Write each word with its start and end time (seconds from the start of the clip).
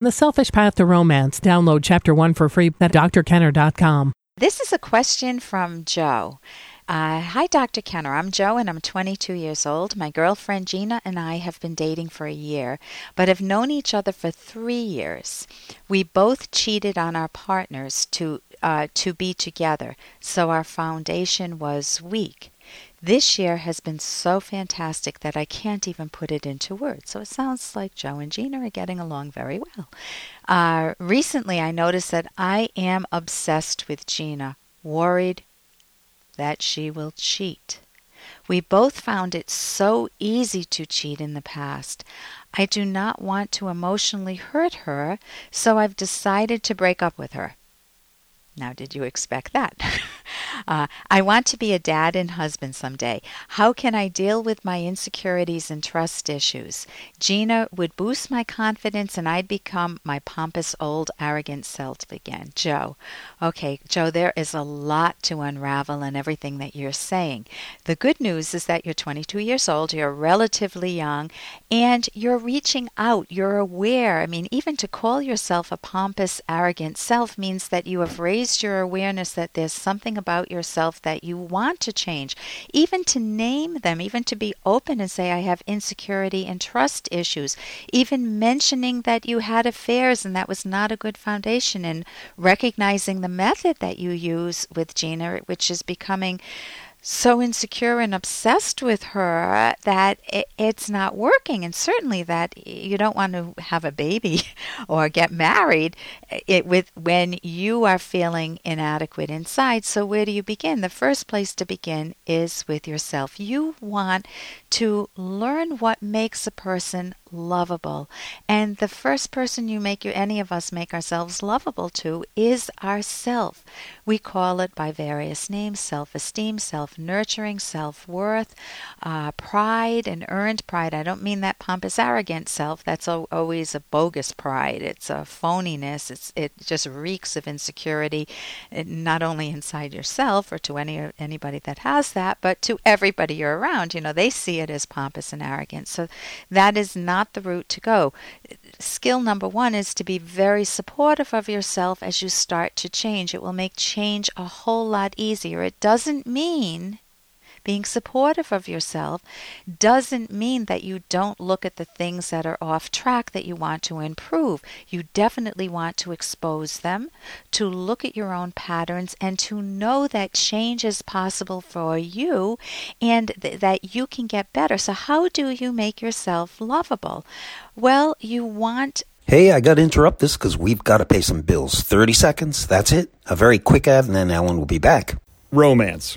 The 0.00 0.12
Selfish 0.12 0.52
Path 0.52 0.76
to 0.76 0.86
Romance. 0.86 1.40
Download 1.40 1.80
Chapter 1.82 2.14
1 2.14 2.34
for 2.34 2.48
free 2.48 2.72
at 2.80 2.92
drkenner.com. 2.92 4.12
This 4.36 4.60
is 4.60 4.72
a 4.72 4.78
question 4.78 5.40
from 5.40 5.84
Joe. 5.84 6.38
Uh, 6.86 7.20
Hi, 7.20 7.48
Dr. 7.48 7.82
Kenner. 7.82 8.14
I'm 8.14 8.30
Joe 8.30 8.58
and 8.58 8.70
I'm 8.70 8.80
22 8.80 9.32
years 9.32 9.66
old. 9.66 9.96
My 9.96 10.10
girlfriend 10.10 10.68
Gina 10.68 11.02
and 11.04 11.18
I 11.18 11.38
have 11.38 11.58
been 11.58 11.74
dating 11.74 12.10
for 12.10 12.28
a 12.28 12.32
year, 12.32 12.78
but 13.16 13.26
have 13.26 13.40
known 13.40 13.72
each 13.72 13.92
other 13.92 14.12
for 14.12 14.30
three 14.30 14.80
years. 14.80 15.48
We 15.88 16.04
both 16.04 16.52
cheated 16.52 16.96
on 16.96 17.16
our 17.16 17.26
partners 17.26 18.06
to, 18.12 18.40
uh, 18.62 18.86
to 18.94 19.12
be 19.12 19.34
together, 19.34 19.96
so 20.20 20.50
our 20.50 20.62
foundation 20.62 21.58
was 21.58 22.00
weak. 22.00 22.52
This 23.00 23.38
year 23.38 23.58
has 23.58 23.78
been 23.78 24.00
so 24.00 24.40
fantastic 24.40 25.20
that 25.20 25.36
I 25.36 25.44
can't 25.44 25.86
even 25.86 26.08
put 26.08 26.32
it 26.32 26.44
into 26.44 26.74
words. 26.74 27.10
So 27.10 27.20
it 27.20 27.28
sounds 27.28 27.76
like 27.76 27.94
Joe 27.94 28.18
and 28.18 28.32
Gina 28.32 28.60
are 28.60 28.70
getting 28.70 28.98
along 28.98 29.30
very 29.30 29.60
well. 29.60 29.88
Uh, 30.48 30.94
recently, 30.98 31.60
I 31.60 31.70
noticed 31.70 32.10
that 32.10 32.26
I 32.36 32.70
am 32.76 33.06
obsessed 33.12 33.86
with 33.86 34.06
Gina, 34.06 34.56
worried 34.82 35.44
that 36.36 36.60
she 36.60 36.90
will 36.90 37.12
cheat. 37.16 37.78
We 38.48 38.60
both 38.60 39.00
found 39.00 39.34
it 39.34 39.48
so 39.48 40.08
easy 40.18 40.64
to 40.64 40.86
cheat 40.86 41.20
in 41.20 41.34
the 41.34 41.42
past. 41.42 42.02
I 42.54 42.66
do 42.66 42.84
not 42.84 43.22
want 43.22 43.52
to 43.52 43.68
emotionally 43.68 44.36
hurt 44.36 44.74
her, 44.86 45.20
so 45.52 45.78
I've 45.78 45.96
decided 45.96 46.64
to 46.64 46.74
break 46.74 47.00
up 47.00 47.16
with 47.16 47.34
her. 47.34 47.54
Now, 48.56 48.72
did 48.72 48.94
you 48.94 49.04
expect 49.04 49.52
that? 49.52 49.74
Uh, 50.66 50.86
I 51.10 51.22
want 51.22 51.46
to 51.46 51.56
be 51.56 51.72
a 51.72 51.78
dad 51.78 52.16
and 52.16 52.32
husband 52.32 52.74
someday. 52.74 53.20
How 53.50 53.72
can 53.72 53.94
I 53.94 54.08
deal 54.08 54.42
with 54.42 54.64
my 54.64 54.82
insecurities 54.82 55.70
and 55.70 55.82
trust 55.82 56.28
issues? 56.28 56.86
Gina 57.20 57.68
would 57.74 57.96
boost 57.96 58.30
my 58.30 58.44
confidence 58.44 59.16
and 59.18 59.28
I'd 59.28 59.48
become 59.48 60.00
my 60.04 60.18
pompous, 60.20 60.74
old, 60.80 61.10
arrogant 61.20 61.64
self 61.64 61.98
again. 62.10 62.50
Joe. 62.54 62.96
Okay, 63.42 63.80
Joe, 63.88 64.10
there 64.10 64.32
is 64.36 64.54
a 64.54 64.62
lot 64.62 65.22
to 65.24 65.40
unravel 65.40 66.02
in 66.02 66.16
everything 66.16 66.58
that 66.58 66.74
you're 66.74 66.92
saying. 66.92 67.46
The 67.84 67.96
good 67.96 68.20
news 68.20 68.54
is 68.54 68.66
that 68.66 68.84
you're 68.84 68.94
22 68.94 69.38
years 69.38 69.68
old, 69.68 69.92
you're 69.92 70.12
relatively 70.12 70.90
young, 70.90 71.30
and 71.70 72.08
you're 72.14 72.38
reaching 72.38 72.88
out. 72.96 73.26
You're 73.28 73.58
aware. 73.58 74.20
I 74.20 74.26
mean, 74.26 74.48
even 74.50 74.76
to 74.78 74.88
call 74.88 75.20
yourself 75.20 75.70
a 75.70 75.76
pompous, 75.76 76.40
arrogant 76.48 76.98
self 76.98 77.36
means 77.36 77.68
that 77.68 77.86
you 77.86 78.00
have 78.00 78.18
raised 78.18 78.62
your 78.62 78.80
awareness 78.80 79.32
that 79.32 79.54
there's 79.54 79.72
something 79.72 80.16
about 80.16 80.38
about 80.38 80.50
yourself 80.58 81.00
that 81.02 81.22
you 81.22 81.36
want 81.38 81.78
to 81.80 81.92
change, 81.92 82.36
even 82.82 83.04
to 83.04 83.20
name 83.20 83.74
them, 83.84 84.00
even 84.00 84.24
to 84.24 84.36
be 84.36 84.54
open 84.66 85.00
and 85.00 85.10
say, 85.10 85.30
I 85.30 85.42
have 85.50 85.62
insecurity 85.66 86.42
and 86.46 86.60
trust 86.60 87.08
issues, 87.12 87.56
even 87.92 88.38
mentioning 88.38 89.02
that 89.02 89.28
you 89.30 89.38
had 89.38 89.66
affairs 89.66 90.24
and 90.24 90.34
that 90.34 90.48
was 90.48 90.66
not 90.66 90.92
a 90.92 91.02
good 91.04 91.16
foundation, 91.16 91.84
and 91.84 92.04
recognizing 92.36 93.20
the 93.20 93.28
method 93.46 93.76
that 93.78 93.98
you 93.98 94.10
use 94.10 94.66
with 94.74 94.94
Gina, 94.94 95.40
which 95.46 95.70
is 95.70 95.82
becoming 95.82 96.40
so 97.00 97.40
insecure 97.40 98.00
and 98.00 98.14
obsessed 98.14 98.82
with 98.82 99.02
her 99.02 99.74
that 99.84 100.18
it's 100.58 100.90
not 100.90 101.16
working. 101.16 101.64
And 101.64 101.74
certainly 101.74 102.22
that 102.24 102.66
you 102.66 102.98
don't 102.98 103.16
want 103.16 103.32
to 103.34 103.54
have 103.58 103.84
a 103.84 103.92
baby 103.92 104.42
or 104.88 105.08
get 105.08 105.30
married 105.30 105.96
eh, 106.30 106.40
it 106.46 106.66
with 106.66 106.90
when 106.94 107.38
you 107.42 107.84
are 107.84 107.98
feeling 107.98 108.58
inadequate 108.64 109.30
inside. 109.30 109.84
So 109.84 110.04
where 110.04 110.24
do 110.24 110.32
you 110.32 110.42
begin? 110.42 110.80
The 110.80 110.88
first 110.88 111.26
place 111.26 111.54
to 111.56 111.64
begin 111.64 112.14
is 112.26 112.66
with 112.66 112.88
yourself. 112.88 113.38
You 113.38 113.76
want 113.80 114.26
to 114.70 115.08
learn 115.16 115.78
what 115.78 116.02
makes 116.02 116.46
a 116.46 116.50
person 116.52 117.14
lovable. 117.32 118.08
And 118.48 118.76
the 118.76 118.88
first 118.88 119.30
person 119.30 119.68
you 119.68 119.80
make 119.80 120.04
you, 120.04 120.12
any 120.14 120.40
of 120.40 120.52
us 120.52 120.70
make 120.70 120.94
ourselves 120.94 121.42
lovable 121.42 121.88
to 121.90 122.24
is 122.36 122.70
ourself. 122.82 123.64
We 124.06 124.18
call 124.18 124.60
it 124.60 124.74
by 124.74 124.92
various 124.92 125.50
names 125.50 125.80
self-esteem, 125.80 126.58
self-nurturing, 126.58 127.58
self-worth, 127.58 128.54
uh, 129.02 129.32
pride 129.32 130.06
and 130.06 130.24
earned 130.28 130.66
pride. 130.66 130.94
I 130.94 131.02
don't 131.02 131.22
mean 131.22 131.40
that 131.40 131.58
pompous 131.58 131.98
arrogant 131.98 132.48
self. 132.48 132.84
That's 132.84 133.08
always 133.08 133.74
a 133.74 133.80
bogus 133.80 134.32
pride. 134.32 134.82
It's 134.82 135.10
a 135.10 135.24
phoniness. 135.24 136.10
It's 136.10 136.32
it 136.36 136.52
just 136.64 136.86
reeks 136.86 137.34
of 137.34 137.48
insecurity, 137.48 138.28
not 138.72 139.22
only 139.22 139.50
inside 139.50 139.92
yourself 139.92 140.52
or 140.52 140.58
to 140.58 140.78
any 140.78 141.10
anybody 141.18 141.58
that 141.64 141.80
has 141.80 142.12
that, 142.12 142.38
but 142.40 142.62
to 142.62 142.78
everybody 142.84 143.34
you're 143.34 143.58
around. 143.58 143.94
You 143.94 144.00
know, 144.00 144.12
they 144.12 144.30
see 144.30 144.60
it 144.60 144.70
as 144.70 144.86
pompous 144.86 145.32
and 145.32 145.42
arrogant. 145.42 145.88
So 145.88 146.06
that 146.50 146.76
is 146.76 146.94
not 146.94 147.17
not 147.18 147.32
the 147.32 147.40
route 147.40 147.68
to 147.68 147.80
go. 147.80 148.12
Skill 148.78 149.20
number 149.20 149.48
one 149.48 149.74
is 149.74 149.92
to 149.94 150.04
be 150.04 150.18
very 150.18 150.64
supportive 150.64 151.34
of 151.34 151.48
yourself 151.48 152.00
as 152.00 152.22
you 152.22 152.28
start 152.28 152.76
to 152.76 152.88
change. 152.88 153.34
It 153.34 153.42
will 153.42 153.52
make 153.52 153.72
change 153.76 154.30
a 154.36 154.44
whole 154.44 154.86
lot 154.86 155.14
easier. 155.16 155.64
It 155.64 155.80
doesn't 155.80 156.26
mean 156.26 157.00
being 157.68 157.84
supportive 157.84 158.50
of 158.50 158.66
yourself 158.66 159.20
doesn't 159.78 160.32
mean 160.32 160.64
that 160.64 160.82
you 160.82 161.02
don't 161.10 161.38
look 161.38 161.66
at 161.66 161.76
the 161.76 161.84
things 161.84 162.30
that 162.30 162.46
are 162.46 162.56
off 162.62 162.90
track 162.90 163.32
that 163.32 163.44
you 163.44 163.54
want 163.54 163.82
to 163.82 164.00
improve. 164.00 164.62
You 164.88 165.02
definitely 165.12 165.68
want 165.68 165.98
to 165.98 166.12
expose 166.12 166.78
them, 166.80 167.10
to 167.50 167.68
look 167.68 168.06
at 168.06 168.16
your 168.16 168.32
own 168.32 168.52
patterns, 168.52 169.14
and 169.20 169.38
to 169.40 169.60
know 169.60 170.08
that 170.08 170.32
change 170.32 170.82
is 170.82 171.02
possible 171.02 171.60
for 171.60 171.98
you 171.98 172.58
and 173.02 173.32
th- 173.38 173.60
that 173.60 173.94
you 173.94 174.06
can 174.06 174.26
get 174.26 174.50
better. 174.54 174.78
So, 174.78 174.94
how 174.94 175.28
do 175.28 175.50
you 175.50 175.70
make 175.70 176.00
yourself 176.00 176.62
lovable? 176.62 177.26
Well, 177.76 178.16
you 178.18 178.46
want 178.46 179.02
Hey, 179.26 179.52
I 179.52 179.60
got 179.60 179.74
to 179.74 179.82
interrupt 179.82 180.20
this 180.20 180.38
because 180.38 180.56
we've 180.56 180.82
got 180.82 180.98
to 180.98 181.04
pay 181.04 181.20
some 181.20 181.42
bills. 181.42 181.82
30 181.82 182.14
seconds, 182.14 182.66
that's 182.66 182.92
it. 182.92 183.12
A 183.26 183.36
very 183.36 183.58
quick 183.58 183.86
ad, 183.86 184.06
and 184.06 184.16
then 184.16 184.30
Ellen 184.30 184.56
will 184.56 184.64
be 184.64 184.78
back. 184.78 185.20
Romance. 185.52 186.16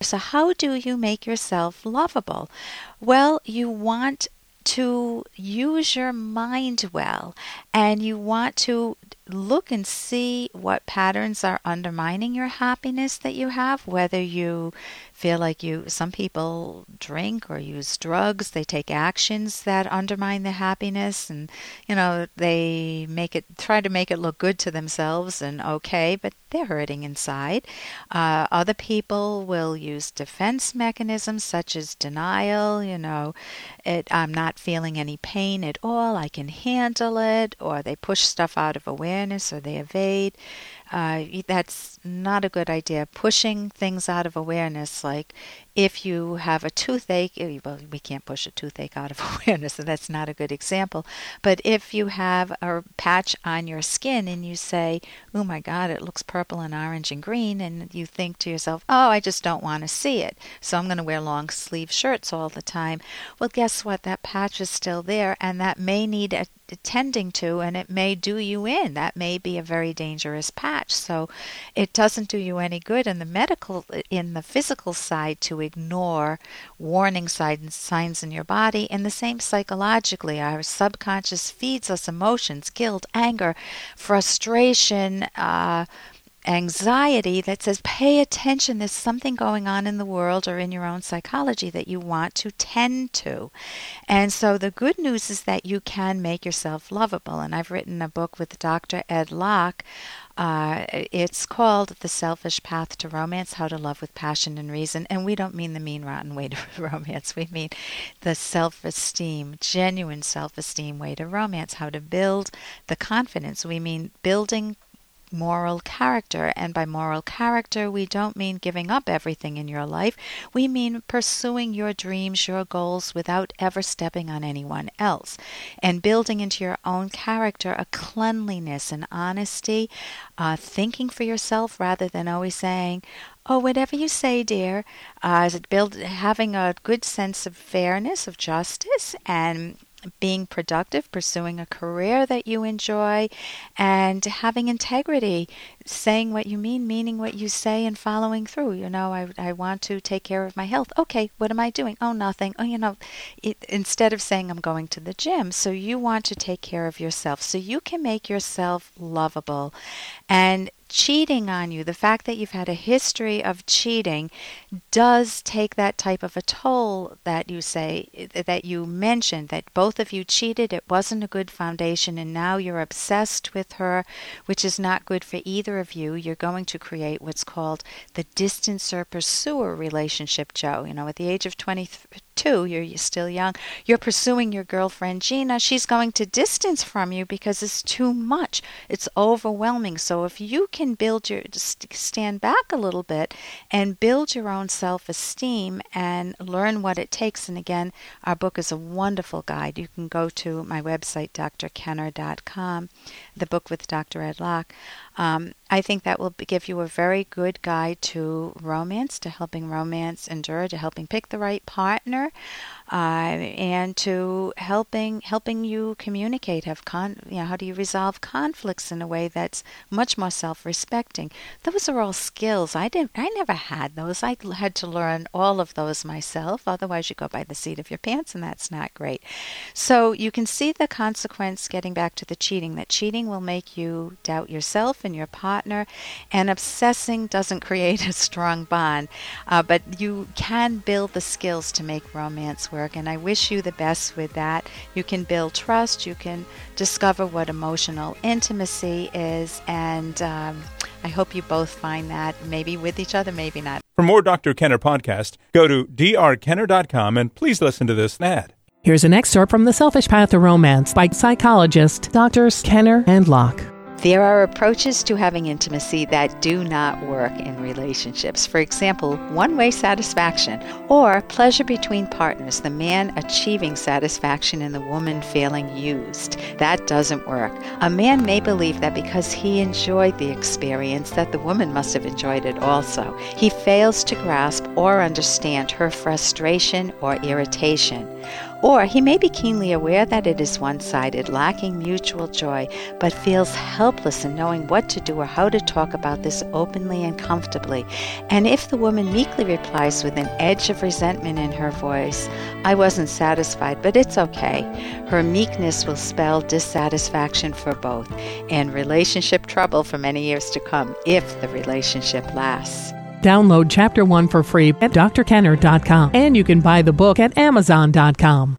So, 0.00 0.18
how 0.18 0.52
do 0.52 0.74
you 0.74 0.96
make 0.96 1.26
yourself 1.26 1.84
lovable? 1.86 2.50
Well, 3.00 3.40
you 3.44 3.68
want 3.70 4.28
to 4.64 5.24
use 5.34 5.94
your 5.94 6.12
mind 6.12 6.88
well 6.92 7.34
and 7.72 8.02
you 8.02 8.18
want 8.18 8.56
to 8.56 8.96
look 9.28 9.70
and 9.70 9.86
see 9.86 10.50
what 10.52 10.84
patterns 10.84 11.42
are 11.42 11.60
undermining 11.64 12.34
your 12.34 12.48
happiness 12.48 13.16
that 13.16 13.34
you 13.34 13.48
have 13.48 13.86
whether 13.86 14.20
you 14.20 14.70
feel 15.12 15.38
like 15.38 15.62
you 15.62 15.82
some 15.86 16.12
people 16.12 16.84
drink 16.98 17.50
or 17.50 17.58
use 17.58 17.96
drugs 17.96 18.50
they 18.50 18.64
take 18.64 18.90
actions 18.90 19.62
that 19.62 19.90
undermine 19.90 20.42
the 20.42 20.50
happiness 20.50 21.30
and 21.30 21.50
you 21.88 21.94
know 21.94 22.26
they 22.36 23.06
make 23.08 23.34
it 23.34 23.44
try 23.56 23.80
to 23.80 23.88
make 23.88 24.10
it 24.10 24.18
look 24.18 24.36
good 24.36 24.58
to 24.58 24.70
themselves 24.70 25.40
and 25.40 25.60
okay 25.62 26.16
but 26.20 26.34
they're 26.50 26.66
hurting 26.66 27.02
inside. 27.02 27.66
Uh, 28.12 28.46
other 28.52 28.74
people 28.74 29.44
will 29.44 29.76
use 29.76 30.12
defense 30.12 30.72
mechanisms 30.72 31.42
such 31.42 31.74
as 31.74 31.96
denial 31.96 32.82
you 32.82 32.96
know 32.96 33.34
it, 33.84 34.06
i'm 34.12 34.32
not 34.32 34.58
feeling 34.58 34.96
any 34.96 35.16
pain 35.16 35.64
at 35.64 35.78
all 35.82 36.16
i 36.16 36.28
can 36.28 36.48
handle 36.48 37.18
it 37.18 37.56
or 37.60 37.82
they 37.82 37.96
push 37.96 38.20
stuff 38.20 38.56
out 38.56 38.76
of 38.76 38.86
awareness 38.86 39.13
or 39.52 39.60
they 39.60 39.76
evade 39.76 40.36
uh, 40.94 41.24
that's 41.48 41.98
not 42.04 42.44
a 42.44 42.48
good 42.48 42.70
idea. 42.70 43.08
Pushing 43.12 43.68
things 43.70 44.08
out 44.08 44.26
of 44.26 44.36
awareness, 44.36 45.02
like 45.02 45.34
if 45.74 46.06
you 46.06 46.36
have 46.36 46.62
a 46.62 46.70
toothache, 46.70 47.32
eh, 47.36 47.58
well, 47.64 47.80
we 47.90 47.98
can't 47.98 48.24
push 48.24 48.46
a 48.46 48.52
toothache 48.52 48.96
out 48.96 49.10
of 49.10 49.20
awareness, 49.46 49.74
so 49.74 49.82
that's 49.82 50.08
not 50.08 50.28
a 50.28 50.34
good 50.34 50.52
example. 50.52 51.04
But 51.42 51.60
if 51.64 51.94
you 51.94 52.06
have 52.06 52.52
a 52.62 52.84
patch 52.96 53.34
on 53.44 53.66
your 53.66 53.82
skin 53.82 54.28
and 54.28 54.44
you 54.44 54.54
say, 54.54 55.00
oh 55.34 55.42
my 55.42 55.58
God, 55.58 55.90
it 55.90 56.00
looks 56.00 56.22
purple 56.22 56.60
and 56.60 56.72
orange 56.72 57.10
and 57.10 57.20
green, 57.20 57.60
and 57.60 57.92
you 57.92 58.06
think 58.06 58.38
to 58.38 58.50
yourself, 58.50 58.84
oh, 58.88 59.08
I 59.08 59.18
just 59.18 59.42
don't 59.42 59.64
want 59.64 59.82
to 59.82 59.88
see 59.88 60.22
it, 60.22 60.38
so 60.60 60.78
I'm 60.78 60.86
going 60.86 60.98
to 60.98 61.02
wear 61.02 61.20
long 61.20 61.48
sleeve 61.48 61.90
shirts 61.90 62.32
all 62.32 62.48
the 62.48 62.62
time. 62.62 63.00
Well, 63.40 63.50
guess 63.52 63.84
what? 63.84 64.04
That 64.04 64.22
patch 64.22 64.60
is 64.60 64.70
still 64.70 65.02
there, 65.02 65.36
and 65.40 65.60
that 65.60 65.78
may 65.78 66.06
need 66.06 66.32
a 66.32 66.46
tending 66.82 67.30
to, 67.32 67.60
and 67.60 67.76
it 67.76 67.90
may 67.90 68.14
do 68.14 68.36
you 68.36 68.66
in. 68.66 68.94
That 68.94 69.16
may 69.16 69.38
be 69.38 69.58
a 69.58 69.62
very 69.62 69.92
dangerous 69.92 70.50
patch. 70.50 70.92
So 70.92 71.28
it 71.74 71.92
doesn't 71.92 72.28
do 72.28 72.38
you 72.38 72.58
any 72.58 72.80
good 72.80 73.06
in 73.06 73.18
the 73.18 73.24
medical, 73.24 73.84
in 74.10 74.34
the 74.34 74.42
physical 74.42 74.92
side, 74.92 75.40
to 75.42 75.60
ignore 75.60 76.38
warning 76.78 77.28
signs, 77.28 77.74
signs 77.74 78.22
in 78.22 78.30
your 78.30 78.44
body, 78.44 78.90
and 78.90 79.04
the 79.04 79.10
same 79.10 79.40
psychologically. 79.40 80.40
Our 80.40 80.62
subconscious 80.62 81.50
feeds 81.50 81.90
us 81.90 82.08
emotions, 82.08 82.70
guilt, 82.70 83.06
anger, 83.14 83.54
frustration. 83.96 85.24
Uh, 85.36 85.86
anxiety 86.46 87.40
that 87.40 87.62
says, 87.62 87.80
pay 87.82 88.20
attention, 88.20 88.78
there's 88.78 88.92
something 88.92 89.34
going 89.34 89.66
on 89.66 89.86
in 89.86 89.98
the 89.98 90.04
world 90.04 90.46
or 90.46 90.58
in 90.58 90.72
your 90.72 90.84
own 90.84 91.02
psychology 91.02 91.70
that 91.70 91.88
you 91.88 91.98
want 91.98 92.34
to 92.34 92.50
tend 92.52 93.12
to. 93.14 93.50
And 94.08 94.32
so 94.32 94.58
the 94.58 94.70
good 94.70 94.98
news 94.98 95.30
is 95.30 95.42
that 95.42 95.64
you 95.64 95.80
can 95.80 96.20
make 96.20 96.44
yourself 96.44 96.92
lovable. 96.92 97.40
And 97.40 97.54
I've 97.54 97.70
written 97.70 98.02
a 98.02 98.08
book 98.08 98.38
with 98.38 98.58
Dr. 98.58 99.02
Ed 99.08 99.32
Locke. 99.32 99.84
Uh, 100.36 100.84
it's 100.90 101.46
called 101.46 101.90
The 102.00 102.08
Selfish 102.08 102.62
Path 102.62 102.98
to 102.98 103.08
Romance 103.08 103.54
How 103.54 103.68
to 103.68 103.78
Love 103.78 104.00
with 104.00 104.14
Passion 104.14 104.58
and 104.58 104.70
Reason. 104.70 105.06
And 105.08 105.24
we 105.24 105.36
don't 105.36 105.54
mean 105.54 105.74
the 105.74 105.80
mean, 105.80 106.04
rotten 106.04 106.34
way 106.34 106.48
to 106.48 106.56
romance. 106.78 107.36
We 107.36 107.48
mean 107.52 107.70
the 108.20 108.34
self 108.34 108.84
esteem, 108.84 109.56
genuine 109.60 110.22
self 110.22 110.58
esteem 110.58 110.98
way 110.98 111.14
to 111.14 111.26
romance, 111.26 111.74
how 111.74 111.88
to 111.90 112.00
build 112.00 112.50
the 112.88 112.96
confidence. 112.96 113.64
We 113.64 113.78
mean 113.78 114.10
building 114.22 114.76
moral 115.34 115.80
character. 115.80 116.52
And 116.56 116.72
by 116.72 116.86
moral 116.86 117.22
character, 117.22 117.90
we 117.90 118.06
don't 118.06 118.36
mean 118.36 118.56
giving 118.56 118.90
up 118.90 119.08
everything 119.08 119.56
in 119.56 119.68
your 119.68 119.84
life. 119.84 120.16
We 120.52 120.68
mean 120.68 121.02
pursuing 121.08 121.74
your 121.74 121.92
dreams, 121.92 122.48
your 122.48 122.64
goals 122.64 123.14
without 123.14 123.52
ever 123.58 123.82
stepping 123.82 124.30
on 124.30 124.44
anyone 124.44 124.90
else. 124.98 125.36
And 125.82 126.00
building 126.00 126.40
into 126.40 126.64
your 126.64 126.78
own 126.84 127.08
character 127.10 127.74
a 127.76 127.86
cleanliness 127.90 128.92
and 128.92 129.06
honesty, 129.10 129.90
uh, 130.38 130.56
thinking 130.56 131.08
for 131.08 131.24
yourself 131.24 131.78
rather 131.78 132.08
than 132.08 132.28
always 132.28 132.54
saying, 132.54 133.02
Oh, 133.46 133.58
whatever 133.58 133.94
you 133.94 134.08
say, 134.08 134.42
dear. 134.42 134.86
Uh, 135.22 135.44
is 135.46 135.54
it 135.54 135.68
build 135.68 135.96
having 135.96 136.56
a 136.56 136.74
good 136.82 137.04
sense 137.04 137.44
of 137.44 137.54
fairness, 137.54 138.26
of 138.26 138.38
justice, 138.38 139.14
and 139.26 139.76
being 140.20 140.46
productive, 140.46 141.10
pursuing 141.10 141.60
a 141.60 141.66
career 141.66 142.26
that 142.26 142.46
you 142.46 142.64
enjoy, 142.64 143.28
and 143.76 144.24
having 144.24 144.68
integrity, 144.68 145.48
saying 145.86 146.32
what 146.32 146.46
you 146.46 146.58
mean, 146.58 146.86
meaning 146.86 147.18
what 147.18 147.34
you 147.34 147.48
say, 147.48 147.84
and 147.84 147.98
following 147.98 148.46
through. 148.46 148.72
You 148.72 148.90
know, 148.90 149.12
I, 149.12 149.28
I 149.38 149.52
want 149.52 149.82
to 149.82 150.00
take 150.00 150.24
care 150.24 150.44
of 150.44 150.56
my 150.56 150.64
health. 150.64 150.92
Okay, 150.98 151.30
what 151.38 151.50
am 151.50 151.60
I 151.60 151.70
doing? 151.70 151.96
Oh, 152.00 152.12
nothing. 152.12 152.54
Oh, 152.58 152.64
you 152.64 152.78
know, 152.78 152.96
it, 153.42 153.64
instead 153.68 154.12
of 154.12 154.22
saying 154.22 154.50
I'm 154.50 154.60
going 154.60 154.88
to 154.88 155.00
the 155.00 155.14
gym. 155.14 155.52
So 155.52 155.70
you 155.70 155.98
want 155.98 156.24
to 156.26 156.34
take 156.34 156.60
care 156.60 156.86
of 156.86 157.00
yourself 157.00 157.42
so 157.42 157.58
you 157.58 157.80
can 157.80 158.02
make 158.02 158.28
yourself 158.28 158.92
lovable. 158.98 159.72
And 160.28 160.70
cheating 160.94 161.50
on 161.50 161.72
you, 161.72 161.82
the 161.82 161.92
fact 161.92 162.24
that 162.24 162.36
you've 162.36 162.52
had 162.52 162.68
a 162.68 162.74
history 162.74 163.42
of 163.42 163.66
cheating, 163.66 164.30
does 164.92 165.42
take 165.42 165.74
that 165.74 165.98
type 165.98 166.22
of 166.22 166.36
a 166.36 166.42
toll 166.42 167.18
that 167.24 167.50
you 167.50 167.60
say, 167.60 168.08
that 168.46 168.64
you 168.64 168.86
mentioned, 168.86 169.48
that 169.48 169.74
both 169.74 169.98
of 169.98 170.12
you 170.12 170.22
cheated, 170.22 170.72
it 170.72 170.84
wasn't 170.88 171.24
a 171.24 171.26
good 171.26 171.50
foundation, 171.50 172.16
and 172.16 172.32
now 172.32 172.58
you're 172.58 172.80
obsessed 172.80 173.52
with 173.54 173.72
her, 173.72 174.04
which 174.46 174.64
is 174.64 174.78
not 174.78 175.04
good 175.04 175.24
for 175.24 175.40
either 175.44 175.80
of 175.80 175.94
you. 175.94 176.14
You're 176.14 176.36
going 176.36 176.64
to 176.66 176.78
create 176.78 177.20
what's 177.20 177.42
called 177.42 177.82
the 178.14 178.24
distancer 178.36 179.04
pursuer 179.04 179.74
relationship, 179.74 180.54
Joe. 180.54 180.84
You 180.84 180.94
know, 180.94 181.08
at 181.08 181.16
the 181.16 181.28
age 181.28 181.44
of 181.44 181.56
22, 182.36 182.64
you're, 182.66 182.98
still 182.98 183.28
young, 183.28 183.54
you're 183.84 183.98
pursuing 183.98 184.52
your 184.52 184.64
girlfriend 184.64 185.22
Gina. 185.22 185.58
She's 185.58 185.86
going 185.86 186.12
to 186.12 186.24
distance 186.24 186.84
from 186.84 187.10
you 187.10 187.26
because 187.26 187.62
it's 187.62 187.82
too 187.82 188.14
much, 188.14 188.62
it's 188.88 189.08
overwhelming. 189.16 189.98
So 189.98 190.24
if 190.24 190.40
you 190.40 190.68
can 190.70 190.84
can 190.84 190.94
build 190.94 191.30
your 191.30 191.42
stand 191.50 192.42
back 192.42 192.70
a 192.70 192.76
little 192.76 193.02
bit 193.02 193.32
and 193.70 193.98
build 193.98 194.34
your 194.34 194.50
own 194.50 194.68
self-esteem 194.68 195.80
and 195.94 196.34
learn 196.38 196.82
what 196.82 196.98
it 196.98 197.10
takes. 197.10 197.48
And 197.48 197.56
again 197.56 197.90
our 198.22 198.36
book 198.36 198.58
is 198.58 198.70
a 198.70 198.76
wonderful 198.76 199.42
guide. 199.46 199.78
You 199.78 199.88
can 199.88 200.08
go 200.08 200.28
to 200.28 200.62
my 200.64 200.82
website 200.82 201.30
drkenner.com 201.32 202.88
the 203.36 203.46
book 203.46 203.70
with 203.70 203.86
dr 203.86 204.20
ed 204.20 204.40
locke 204.40 204.74
um, 205.16 205.54
I 205.70 205.80
think 205.80 206.02
that 206.02 206.18
will 206.18 206.34
give 206.36 206.68
you 206.68 206.80
a 206.80 206.86
very 206.86 207.24
good 207.30 207.62
guide 207.62 208.02
to 208.02 208.52
romance, 208.60 209.18
to 209.20 209.30
helping 209.30 209.70
romance 209.70 210.28
endure, 210.28 210.68
to 210.68 210.76
helping 210.76 211.06
pick 211.06 211.28
the 211.28 211.38
right 211.38 211.64
partner, 211.66 212.23
more 212.24 212.32
uh, 212.92 212.94
and 212.94 213.96
to 213.96 214.52
helping 214.56 215.20
helping 215.22 215.64
you 215.64 215.94
communicate. 215.98 216.64
Have 216.64 216.84
con, 216.84 217.16
you 217.28 217.36
know, 217.36 217.44
how 217.44 217.56
do 217.56 217.64
you 217.64 217.74
resolve 217.74 218.20
conflicts 218.20 218.92
in 218.92 219.00
a 219.00 219.06
way 219.06 219.28
that's 219.28 219.64
much 219.90 220.18
more 220.18 220.30
self-respecting? 220.30 221.30
Those 221.62 221.88
are 221.88 222.00
all 222.00 222.12
skills. 222.12 222.76
I 222.76 222.88
didn't. 222.88 223.12
I 223.14 223.28
never 223.30 223.54
had 223.54 223.96
those. 223.96 224.22
I 224.22 224.36
had 224.56 224.74
to 224.76 224.86
learn 224.86 225.26
all 225.32 225.60
of 225.60 225.74
those 225.74 226.04
myself. 226.04 226.62
Otherwise, 226.66 227.08
you 227.08 227.16
go 227.16 227.28
by 227.28 227.44
the 227.44 227.54
seat 227.54 227.78
of 227.78 227.90
your 227.90 227.98
pants, 227.98 228.34
and 228.34 228.44
that's 228.44 228.70
not 228.70 228.92
great. 228.94 229.22
So 229.72 230.12
you 230.12 230.30
can 230.30 230.46
see 230.46 230.72
the 230.72 230.88
consequence. 230.88 231.68
Getting 231.68 231.94
back 231.94 232.14
to 232.16 232.24
the 232.24 232.36
cheating, 232.36 232.74
that 232.74 232.88
cheating 232.88 233.28
will 233.28 233.40
make 233.40 233.76
you 233.76 234.16
doubt 234.22 234.50
yourself 234.50 235.04
and 235.04 235.16
your 235.16 235.26
partner. 235.26 235.86
And 236.30 236.50
obsessing 236.50 237.28
doesn't 237.28 237.60
create 237.64 238.06
a 238.06 238.12
strong 238.12 238.64
bond, 238.64 239.08
uh, 239.48 239.62
but 239.62 240.00
you 240.00 240.28
can 240.34 240.78
build 240.78 241.12
the 241.12 241.20
skills 241.20 241.72
to 241.72 241.82
make 241.82 242.14
romance 242.14 242.70
work. 242.74 242.96
And 242.96 243.08
I 243.08 243.16
wish 243.16 243.50
you 243.50 243.62
the 243.62 243.72
best 243.72 244.16
with 244.16 244.34
that. 244.34 244.68
You 244.94 245.04
can 245.04 245.24
build 245.24 245.54
trust, 245.54 246.04
you 246.04 246.14
can 246.14 246.44
discover 246.76 247.24
what 247.26 247.48
emotional 247.48 248.16
intimacy 248.22 249.10
is, 249.14 249.62
and 249.66 250.20
um, 250.20 250.62
I 251.02 251.08
hope 251.08 251.34
you 251.34 251.42
both 251.42 251.70
find 251.70 252.10
that 252.10 252.34
maybe 252.46 252.76
with 252.76 252.98
each 252.98 253.14
other, 253.14 253.32
maybe 253.32 253.60
not. 253.60 253.80
For 253.94 254.02
more 254.02 254.22
Dr. 254.22 254.54
Kenner 254.54 254.78
podcast, 254.78 255.36
go 255.52 255.68
to 255.68 255.86
drkenner.com 255.86 257.16
and 257.16 257.34
please 257.34 257.62
listen 257.62 257.86
to 257.86 257.94
this 257.94 258.20
ad. 258.20 258.54
Here's 258.82 259.04
an 259.04 259.14
excerpt 259.14 259.50
from 259.50 259.64
The 259.64 259.72
Selfish 259.72 260.08
Path 260.08 260.30
to 260.30 260.38
Romance 260.38 260.92
by 260.92 261.08
psychologist 261.08 262.12
Drs. 262.12 262.60
Kenner 262.62 263.02
and 263.06 263.26
Locke. 263.28 263.73
There 263.98 264.22
are 264.22 264.42
approaches 264.42 265.02
to 265.04 265.16
having 265.16 265.46
intimacy 265.46 266.04
that 266.06 266.42
do 266.42 266.62
not 266.62 267.02
work 267.06 267.32
in 267.38 267.62
relationships. 267.62 268.46
For 268.46 268.58
example, 268.58 269.16
one 269.30 269.56
way 269.56 269.70
satisfaction 269.70 270.62
or 270.88 271.22
pleasure 271.22 271.64
between 271.64 272.06
partners, 272.08 272.60
the 272.60 272.68
man 272.68 273.16
achieving 273.16 273.76
satisfaction 273.76 274.60
and 274.60 274.74
the 274.74 274.80
woman 274.80 275.22
feeling 275.22 275.74
used. 275.74 276.38
That 276.58 276.86
doesn't 276.86 277.26
work. 277.26 277.52
A 277.80 277.88
man 277.88 278.26
may 278.26 278.40
believe 278.40 278.80
that 278.80 278.94
because 278.94 279.32
he 279.32 279.60
enjoyed 279.60 280.18
the 280.18 280.30
experience, 280.30 281.10
that 281.12 281.32
the 281.32 281.38
woman 281.38 281.72
must 281.72 281.94
have 281.94 282.04
enjoyed 282.04 282.44
it 282.44 282.58
also. 282.58 283.16
He 283.36 283.48
fails 283.48 284.04
to 284.04 284.16
grasp 284.16 284.66
or 284.76 285.00
understand 285.00 285.70
her 285.70 285.90
frustration 285.90 286.92
or 287.00 287.16
irritation. 287.16 288.06
Or 288.64 288.86
he 288.86 289.02
may 289.02 289.18
be 289.18 289.28
keenly 289.28 289.72
aware 289.72 290.06
that 290.06 290.26
it 290.26 290.40
is 290.40 290.58
one 290.58 290.80
sided, 290.80 291.28
lacking 291.28 291.78
mutual 291.78 292.28
joy, 292.28 292.66
but 292.98 293.12
feels 293.12 293.54
helpless 293.54 294.24
in 294.24 294.36
knowing 294.36 294.66
what 294.68 294.88
to 294.88 295.00
do 295.00 295.16
or 295.16 295.26
how 295.26 295.50
to 295.50 295.60
talk 295.60 295.92
about 295.92 296.22
this 296.22 296.42
openly 296.54 297.04
and 297.04 297.18
comfortably. 297.18 297.84
And 298.30 298.46
if 298.46 298.68
the 298.68 298.78
woman 298.78 299.12
meekly 299.12 299.44
replies 299.44 300.02
with 300.02 300.16
an 300.16 300.30
edge 300.40 300.70
of 300.70 300.80
resentment 300.80 301.38
in 301.38 301.52
her 301.52 301.72
voice, 301.72 302.26
I 302.64 302.74
wasn't 302.74 303.10
satisfied, 303.10 303.82
but 303.82 303.96
it's 303.96 304.16
okay, 304.16 304.62
her 305.08 305.22
meekness 305.22 305.84
will 305.84 305.94
spell 305.94 306.40
dissatisfaction 306.40 307.52
for 307.52 307.74
both 307.74 308.10
and 308.48 308.72
relationship 308.72 309.44
trouble 309.44 309.84
for 309.84 309.98
many 309.98 310.22
years 310.22 310.48
to 310.52 310.60
come 310.60 310.96
if 311.04 311.38
the 311.42 311.48
relationship 311.48 312.24
lasts. 312.32 312.94
Download 313.24 313.66
Chapter 313.70 314.04
1 314.04 314.28
for 314.28 314.42
free 314.42 314.68
at 314.68 314.92
drkenner.com. 314.92 316.10
And 316.14 316.36
you 316.36 316.44
can 316.44 316.60
buy 316.60 316.82
the 316.82 316.92
book 316.92 317.18
at 317.18 317.36
amazon.com. 317.38 318.58